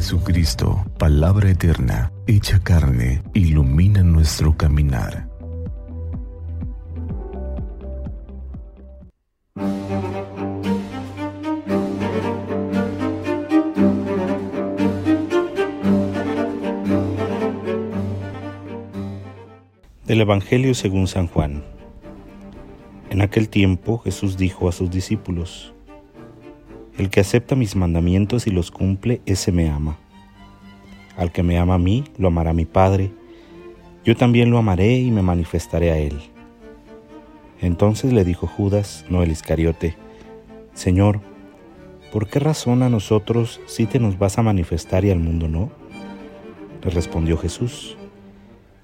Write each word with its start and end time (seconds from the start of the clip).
Jesucristo, 0.00 0.82
palabra 0.98 1.50
eterna, 1.50 2.10
hecha 2.26 2.58
carne, 2.60 3.22
ilumina 3.34 4.02
nuestro 4.02 4.56
caminar. 4.56 5.28
Del 20.06 20.22
Evangelio 20.22 20.72
según 20.72 21.08
San 21.08 21.26
Juan. 21.26 21.62
En 23.10 23.20
aquel 23.20 23.50
tiempo 23.50 23.98
Jesús 23.98 24.38
dijo 24.38 24.66
a 24.66 24.72
sus 24.72 24.90
discípulos, 24.90 25.74
el 26.98 27.10
que 27.10 27.20
acepta 27.20 27.56
mis 27.56 27.76
mandamientos 27.76 28.46
y 28.46 28.50
los 28.50 28.70
cumple, 28.70 29.20
ese 29.26 29.52
me 29.52 29.68
ama. 29.68 29.96
Al 31.16 31.32
que 31.32 31.42
me 31.42 31.58
ama 31.58 31.74
a 31.74 31.78
mí, 31.78 32.04
lo 32.18 32.28
amará 32.28 32.52
mi 32.52 32.64
Padre. 32.64 33.10
Yo 34.04 34.16
también 34.16 34.50
lo 34.50 34.58
amaré 34.58 34.98
y 34.98 35.10
me 35.10 35.22
manifestaré 35.22 35.90
a 35.90 35.98
él. 35.98 36.20
Entonces 37.60 38.12
le 38.12 38.24
dijo 38.24 38.46
Judas, 38.46 39.04
no 39.10 39.22
el 39.22 39.30
Iscariote, 39.30 39.96
Señor, 40.72 41.20
¿por 42.10 42.26
qué 42.28 42.38
razón 42.38 42.82
a 42.82 42.88
nosotros 42.88 43.60
sí 43.66 43.84
te 43.84 43.98
nos 43.98 44.18
vas 44.18 44.38
a 44.38 44.42
manifestar 44.42 45.04
y 45.04 45.10
al 45.10 45.18
mundo 45.18 45.46
no? 45.46 45.70
Le 46.82 46.90
respondió 46.90 47.36
Jesús, 47.36 47.98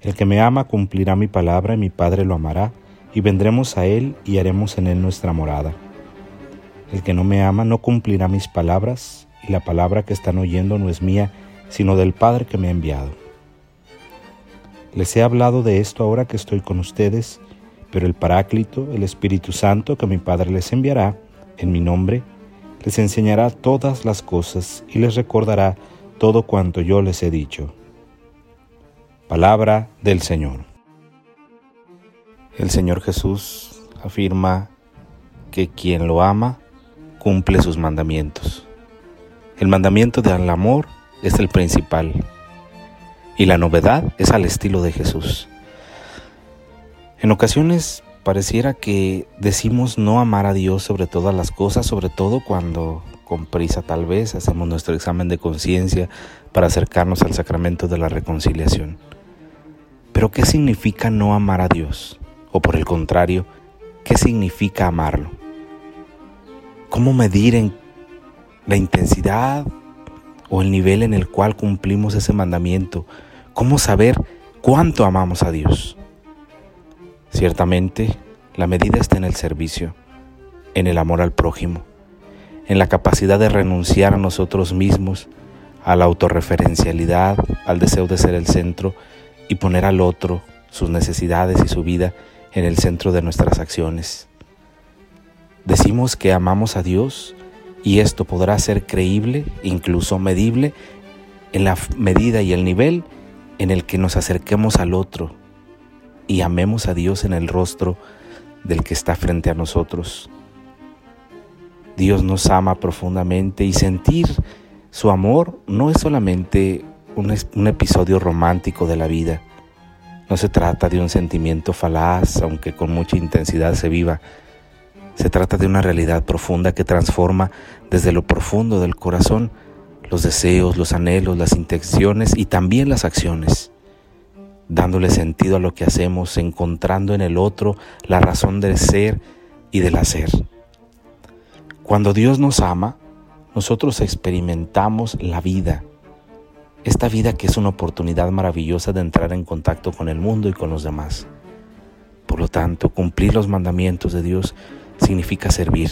El 0.01 0.13
que 0.13 0.25
me 0.25 0.39
ama 0.39 0.65
cumplirá 0.65 1.15
mi 1.15 1.27
palabra 1.27 1.73
y 1.73 1.77
mi 1.77 1.89
Padre 1.89 2.23
lo 2.23 2.35
amará, 2.35 2.71
y 3.15 3.21
vendremos 3.21 3.77
a 3.77 3.87
él 3.87 4.15
y 4.25 4.37
haremos 4.37 4.77
en 4.77 4.85
él 4.85 5.01
nuestra 5.01 5.33
morada. 5.33 5.73
El 6.91 7.03
que 7.03 7.13
no 7.13 7.23
me 7.23 7.43
ama 7.43 7.65
no 7.65 7.79
cumplirá 7.79 8.27
mis 8.27 8.47
palabras, 8.47 9.27
y 9.47 9.51
la 9.51 9.59
palabra 9.59 10.03
que 10.03 10.13
están 10.13 10.37
oyendo 10.37 10.77
no 10.77 10.89
es 10.89 11.01
mía, 11.01 11.31
sino 11.69 11.95
del 11.95 12.13
Padre 12.13 12.45
que 12.45 12.57
me 12.57 12.67
ha 12.67 12.71
enviado. 12.71 13.11
Les 14.93 15.15
he 15.15 15.21
hablado 15.21 15.63
de 15.63 15.79
esto 15.79 16.03
ahora 16.03 16.25
que 16.25 16.35
estoy 16.35 16.61
con 16.61 16.79
ustedes, 16.79 17.39
pero 17.91 18.05
el 18.05 18.13
Paráclito, 18.13 18.91
el 18.93 19.03
Espíritu 19.03 19.51
Santo 19.51 19.97
que 19.97 20.07
mi 20.07 20.17
Padre 20.17 20.51
les 20.51 20.71
enviará, 20.73 21.17
en 21.57 21.71
mi 21.71 21.79
nombre, 21.79 22.23
les 22.83 22.99
enseñará 22.99 23.49
todas 23.49 24.05
las 24.05 24.21
cosas 24.21 24.83
y 24.87 24.99
les 24.99 25.15
recordará 25.15 25.75
todo 26.17 26.43
cuanto 26.43 26.81
yo 26.81 27.01
les 27.01 27.21
he 27.21 27.31
dicho. 27.31 27.73
Palabra 29.27 29.89
del 30.01 30.21
Señor. 30.21 30.65
El 32.57 32.69
Señor 32.69 33.01
Jesús 33.01 33.83
afirma 34.03 34.69
que 35.51 35.67
quien 35.67 36.07
lo 36.07 36.21
ama 36.21 36.59
cumple 37.27 37.61
sus 37.61 37.75
mandamientos. 37.75 38.65
El 39.59 39.67
mandamiento 39.67 40.21
del 40.21 40.49
amor 40.49 40.87
es 41.21 41.39
el 41.39 41.49
principal 41.49 42.23
y 43.35 43.47
la 43.47 43.57
novedad 43.57 44.13
es 44.17 44.31
al 44.31 44.45
estilo 44.45 44.81
de 44.81 44.93
Jesús. 44.93 45.49
En 47.19 47.31
ocasiones 47.31 48.01
pareciera 48.23 48.73
que 48.75 49.27
decimos 49.39 49.97
no 49.97 50.21
amar 50.21 50.45
a 50.45 50.53
Dios 50.53 50.83
sobre 50.83 51.05
todas 51.05 51.35
las 51.35 51.51
cosas, 51.51 51.85
sobre 51.85 52.07
todo 52.07 52.41
cuando 52.41 53.03
con 53.25 53.45
prisa 53.45 53.81
tal 53.81 54.05
vez 54.05 54.33
hacemos 54.33 54.65
nuestro 54.69 54.95
examen 54.95 55.27
de 55.27 55.37
conciencia 55.37 56.07
para 56.53 56.67
acercarnos 56.67 57.23
al 57.23 57.33
sacramento 57.33 57.89
de 57.89 57.97
la 57.97 58.07
reconciliación. 58.07 58.99
Pero 60.13 60.31
¿qué 60.31 60.45
significa 60.45 61.09
no 61.09 61.33
amar 61.33 61.59
a 61.59 61.67
Dios? 61.67 62.21
O 62.53 62.61
por 62.61 62.77
el 62.77 62.85
contrario, 62.85 63.45
¿qué 64.05 64.17
significa 64.17 64.87
amarlo? 64.87 65.36
¿Cómo 66.89 67.13
medir 67.13 67.53
en 67.55 67.75
la 68.65 68.77
intensidad 68.77 69.65
o 70.49 70.61
el 70.61 70.71
nivel 70.71 71.03
en 71.03 71.13
el 71.13 71.27
cual 71.27 71.55
cumplimos 71.55 72.15
ese 72.15 72.31
mandamiento? 72.31 73.05
¿Cómo 73.53 73.77
saber 73.77 74.15
cuánto 74.61 75.03
amamos 75.03 75.43
a 75.43 75.51
Dios? 75.51 75.97
Ciertamente, 77.29 78.15
la 78.55 78.67
medida 78.67 78.99
está 78.99 79.17
en 79.17 79.25
el 79.25 79.35
servicio, 79.35 79.95
en 80.75 80.87
el 80.87 80.97
amor 80.97 81.21
al 81.21 81.33
prójimo, 81.33 81.83
en 82.67 82.79
la 82.79 82.87
capacidad 82.87 83.37
de 83.37 83.49
renunciar 83.49 84.13
a 84.13 84.17
nosotros 84.17 84.73
mismos, 84.73 85.27
a 85.83 85.95
la 85.97 86.05
autorreferencialidad, 86.05 87.37
al 87.65 87.79
deseo 87.79 88.07
de 88.07 88.17
ser 88.17 88.33
el 88.33 88.47
centro 88.47 88.95
y 89.49 89.55
poner 89.55 89.83
al 89.83 89.99
otro, 89.99 90.41
sus 90.69 90.89
necesidades 90.89 91.57
y 91.63 91.67
su 91.67 91.83
vida 91.83 92.13
en 92.53 92.63
el 92.63 92.77
centro 92.77 93.11
de 93.11 93.21
nuestras 93.21 93.59
acciones. 93.59 94.27
Decimos 95.67 96.15
que 96.15 96.31
amamos 96.31 96.77
a 96.77 96.81
Dios 96.81 97.35
y 97.83 97.99
esto 97.99 98.23
podrá 98.23 98.57
ser 98.57 98.85
creíble, 98.85 99.43
incluso 99.63 100.17
medible, 100.17 100.73
en 101.51 101.65
la 101.65 101.75
medida 101.97 102.41
y 102.41 102.53
el 102.53 102.63
nivel 102.63 103.03
en 103.57 103.69
el 103.71 103.83
que 103.83 103.97
nos 103.97 104.15
acerquemos 104.15 104.77
al 104.77 104.93
otro 104.93 105.35
y 106.25 106.39
amemos 106.39 106.87
a 106.87 106.93
Dios 106.93 107.25
en 107.25 107.33
el 107.33 107.49
rostro 107.49 107.97
del 108.63 108.85
que 108.85 108.93
está 108.93 109.17
frente 109.17 109.49
a 109.49 109.55
nosotros. 109.55 110.29
Dios 111.97 112.23
nos 112.23 112.45
ama 112.47 112.75
profundamente 112.75 113.65
y 113.65 113.73
sentir 113.73 114.27
su 114.89 115.09
amor 115.09 115.59
no 115.67 115.91
es 115.91 115.99
solamente 115.99 116.85
un, 117.17 117.67
episodio 117.67 118.19
romántico 118.19 118.87
de 118.87 118.95
la 118.95 119.07
vida. 119.07 119.41
No 120.29 120.37
se 120.37 120.47
trata 120.47 120.87
de 120.87 121.01
un 121.01 121.09
sentimiento 121.09 121.73
falaz, 121.73 122.41
aunque 122.41 122.73
con 122.73 122.93
mucha 122.93 123.17
intensidad 123.17 123.73
se 123.73 123.89
viva, 123.89 124.21
se 125.17 125.31
trata 125.31 125.57
de 125.57 125.65
una 125.65 125.81
realidad 125.81 126.23
profunda 126.25 126.73
que 126.73 126.83
transforma 126.83 127.49
desde 127.89 128.11
lo 128.11 128.21
profundo 128.21 128.79
del 128.79 128.95
corazón 128.95 129.49
los 130.11 130.21
deseos, 130.21 130.77
los 130.77 130.93
anhelos, 130.93 131.37
las 131.37 131.53
intenciones 131.53 132.37
y 132.37 132.45
también 132.45 132.87
las 132.87 133.03
acciones, 133.03 133.71
dándole 134.69 135.09
sentido 135.09 135.57
a 135.57 135.59
lo 135.59 135.73
que 135.73 135.83
hacemos, 135.83 136.37
encontrando 136.37 137.13
en 137.13 137.21
el 137.21 137.37
otro 137.37 137.75
la 138.03 138.19
razón 138.19 138.61
del 138.61 138.77
ser 138.77 139.19
y 139.71 139.79
del 139.79 139.97
hacer. 139.97 140.29
Cuando 141.81 142.13
Dios 142.13 142.39
nos 142.39 142.59
ama, 142.59 142.95
nosotros 143.55 144.01
experimentamos 144.01 145.17
la 145.19 145.41
vida, 145.41 145.83
esta 146.83 147.09
vida 147.09 147.33
que 147.33 147.47
es 147.47 147.57
una 147.57 147.69
oportunidad 147.69 148.29
maravillosa 148.29 148.93
de 148.93 149.01
entrar 149.01 149.33
en 149.33 149.43
contacto 149.43 149.91
con 149.91 150.09
el 150.09 150.19
mundo 150.19 150.47
y 150.47 150.53
con 150.53 150.69
los 150.69 150.83
demás. 150.83 151.27
Por 152.27 152.39
lo 152.39 152.47
tanto, 152.47 152.89
cumplir 152.89 153.33
los 153.33 153.47
mandamientos 153.47 154.13
de 154.13 154.21
Dios 154.21 154.53
significa 154.99 155.51
servir, 155.51 155.91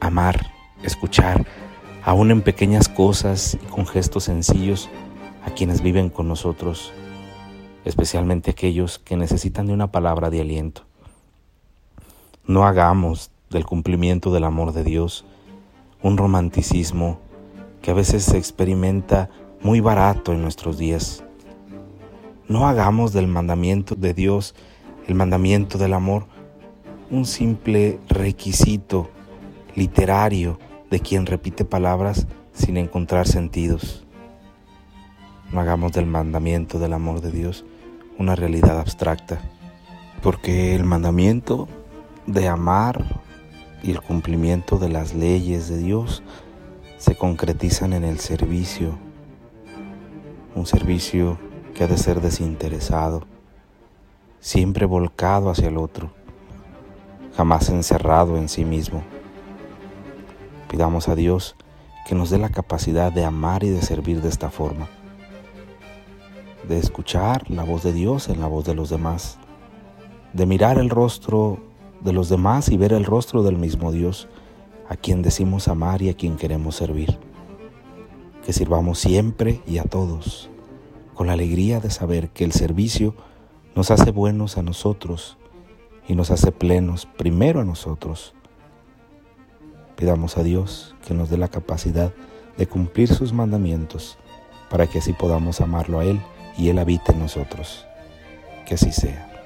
amar, 0.00 0.52
escuchar, 0.82 1.46
aún 2.04 2.30
en 2.30 2.42
pequeñas 2.42 2.88
cosas 2.88 3.54
y 3.54 3.66
con 3.66 3.86
gestos 3.86 4.24
sencillos 4.24 4.88
a 5.44 5.50
quienes 5.50 5.82
viven 5.82 6.10
con 6.10 6.28
nosotros, 6.28 6.92
especialmente 7.84 8.50
aquellos 8.50 8.98
que 8.98 9.16
necesitan 9.16 9.66
de 9.66 9.72
una 9.72 9.90
palabra 9.90 10.30
de 10.30 10.40
aliento. 10.40 10.82
No 12.46 12.64
hagamos 12.64 13.30
del 13.50 13.66
cumplimiento 13.66 14.32
del 14.32 14.44
amor 14.44 14.72
de 14.72 14.84
Dios 14.84 15.24
un 16.02 16.16
romanticismo 16.16 17.18
que 17.82 17.90
a 17.90 17.94
veces 17.94 18.24
se 18.24 18.38
experimenta 18.38 19.30
muy 19.60 19.80
barato 19.80 20.32
en 20.32 20.42
nuestros 20.42 20.78
días. 20.78 21.24
No 22.46 22.66
hagamos 22.66 23.12
del 23.12 23.26
mandamiento 23.26 23.94
de 23.94 24.14
Dios, 24.14 24.54
el 25.06 25.14
mandamiento 25.14 25.78
del 25.78 25.94
amor, 25.94 26.26
un 27.10 27.24
simple 27.24 27.98
requisito 28.08 29.08
literario 29.74 30.58
de 30.90 31.00
quien 31.00 31.24
repite 31.24 31.64
palabras 31.64 32.26
sin 32.52 32.76
encontrar 32.76 33.26
sentidos. 33.26 34.04
No 35.52 35.60
hagamos 35.60 35.92
del 35.92 36.06
mandamiento 36.06 36.78
del 36.78 36.92
amor 36.92 37.20
de 37.20 37.30
Dios 37.30 37.64
una 38.18 38.34
realidad 38.34 38.78
abstracta, 38.78 39.40
porque 40.22 40.74
el 40.74 40.84
mandamiento 40.84 41.68
de 42.26 42.48
amar 42.48 43.22
y 43.82 43.92
el 43.92 44.02
cumplimiento 44.02 44.76
de 44.76 44.90
las 44.90 45.14
leyes 45.14 45.68
de 45.68 45.78
Dios 45.78 46.22
se 46.98 47.16
concretizan 47.16 47.92
en 47.92 48.04
el 48.04 48.18
servicio, 48.18 48.98
un 50.54 50.66
servicio 50.66 51.38
que 51.74 51.84
ha 51.84 51.86
de 51.86 51.96
ser 51.96 52.20
desinteresado, 52.20 53.22
siempre 54.40 54.84
volcado 54.84 55.48
hacia 55.48 55.68
el 55.68 55.78
otro 55.78 56.17
jamás 57.38 57.68
encerrado 57.68 58.36
en 58.36 58.48
sí 58.48 58.64
mismo. 58.64 59.00
Pidamos 60.68 61.06
a 61.08 61.14
Dios 61.14 61.54
que 62.04 62.16
nos 62.16 62.30
dé 62.30 62.38
la 62.38 62.48
capacidad 62.48 63.12
de 63.12 63.24
amar 63.24 63.62
y 63.62 63.68
de 63.68 63.80
servir 63.80 64.20
de 64.20 64.28
esta 64.28 64.50
forma, 64.50 64.88
de 66.66 66.80
escuchar 66.80 67.48
la 67.48 67.62
voz 67.62 67.84
de 67.84 67.92
Dios 67.92 68.28
en 68.28 68.40
la 68.40 68.48
voz 68.48 68.64
de 68.64 68.74
los 68.74 68.90
demás, 68.90 69.38
de 70.32 70.46
mirar 70.46 70.78
el 70.78 70.90
rostro 70.90 71.60
de 72.00 72.12
los 72.12 72.28
demás 72.28 72.70
y 72.70 72.76
ver 72.76 72.92
el 72.92 73.04
rostro 73.04 73.44
del 73.44 73.56
mismo 73.56 73.92
Dios, 73.92 74.26
a 74.88 74.96
quien 74.96 75.22
decimos 75.22 75.68
amar 75.68 76.02
y 76.02 76.08
a 76.08 76.14
quien 76.14 76.34
queremos 76.38 76.74
servir. 76.74 77.20
Que 78.44 78.52
sirvamos 78.52 78.98
siempre 78.98 79.62
y 79.64 79.78
a 79.78 79.84
todos, 79.84 80.50
con 81.14 81.28
la 81.28 81.34
alegría 81.34 81.78
de 81.78 81.90
saber 81.90 82.30
que 82.30 82.42
el 82.42 82.50
servicio 82.50 83.14
nos 83.76 83.92
hace 83.92 84.10
buenos 84.10 84.58
a 84.58 84.62
nosotros 84.62 85.38
y 86.08 86.14
nos 86.14 86.30
hace 86.30 86.50
plenos 86.50 87.06
primero 87.06 87.60
a 87.60 87.64
nosotros. 87.64 88.34
Pidamos 89.94 90.38
a 90.38 90.42
Dios 90.42 90.96
que 91.06 91.14
nos 91.14 91.28
dé 91.28 91.36
la 91.36 91.48
capacidad 91.48 92.12
de 92.56 92.66
cumplir 92.66 93.14
sus 93.14 93.32
mandamientos, 93.32 94.18
para 94.70 94.86
que 94.86 94.98
así 94.98 95.12
podamos 95.12 95.60
amarlo 95.60 96.00
a 96.00 96.04
Él 96.04 96.20
y 96.56 96.70
Él 96.70 96.78
habite 96.78 97.12
en 97.12 97.20
nosotros. 97.20 97.86
Que 98.66 98.74
así 98.74 98.90
sea. 98.90 99.37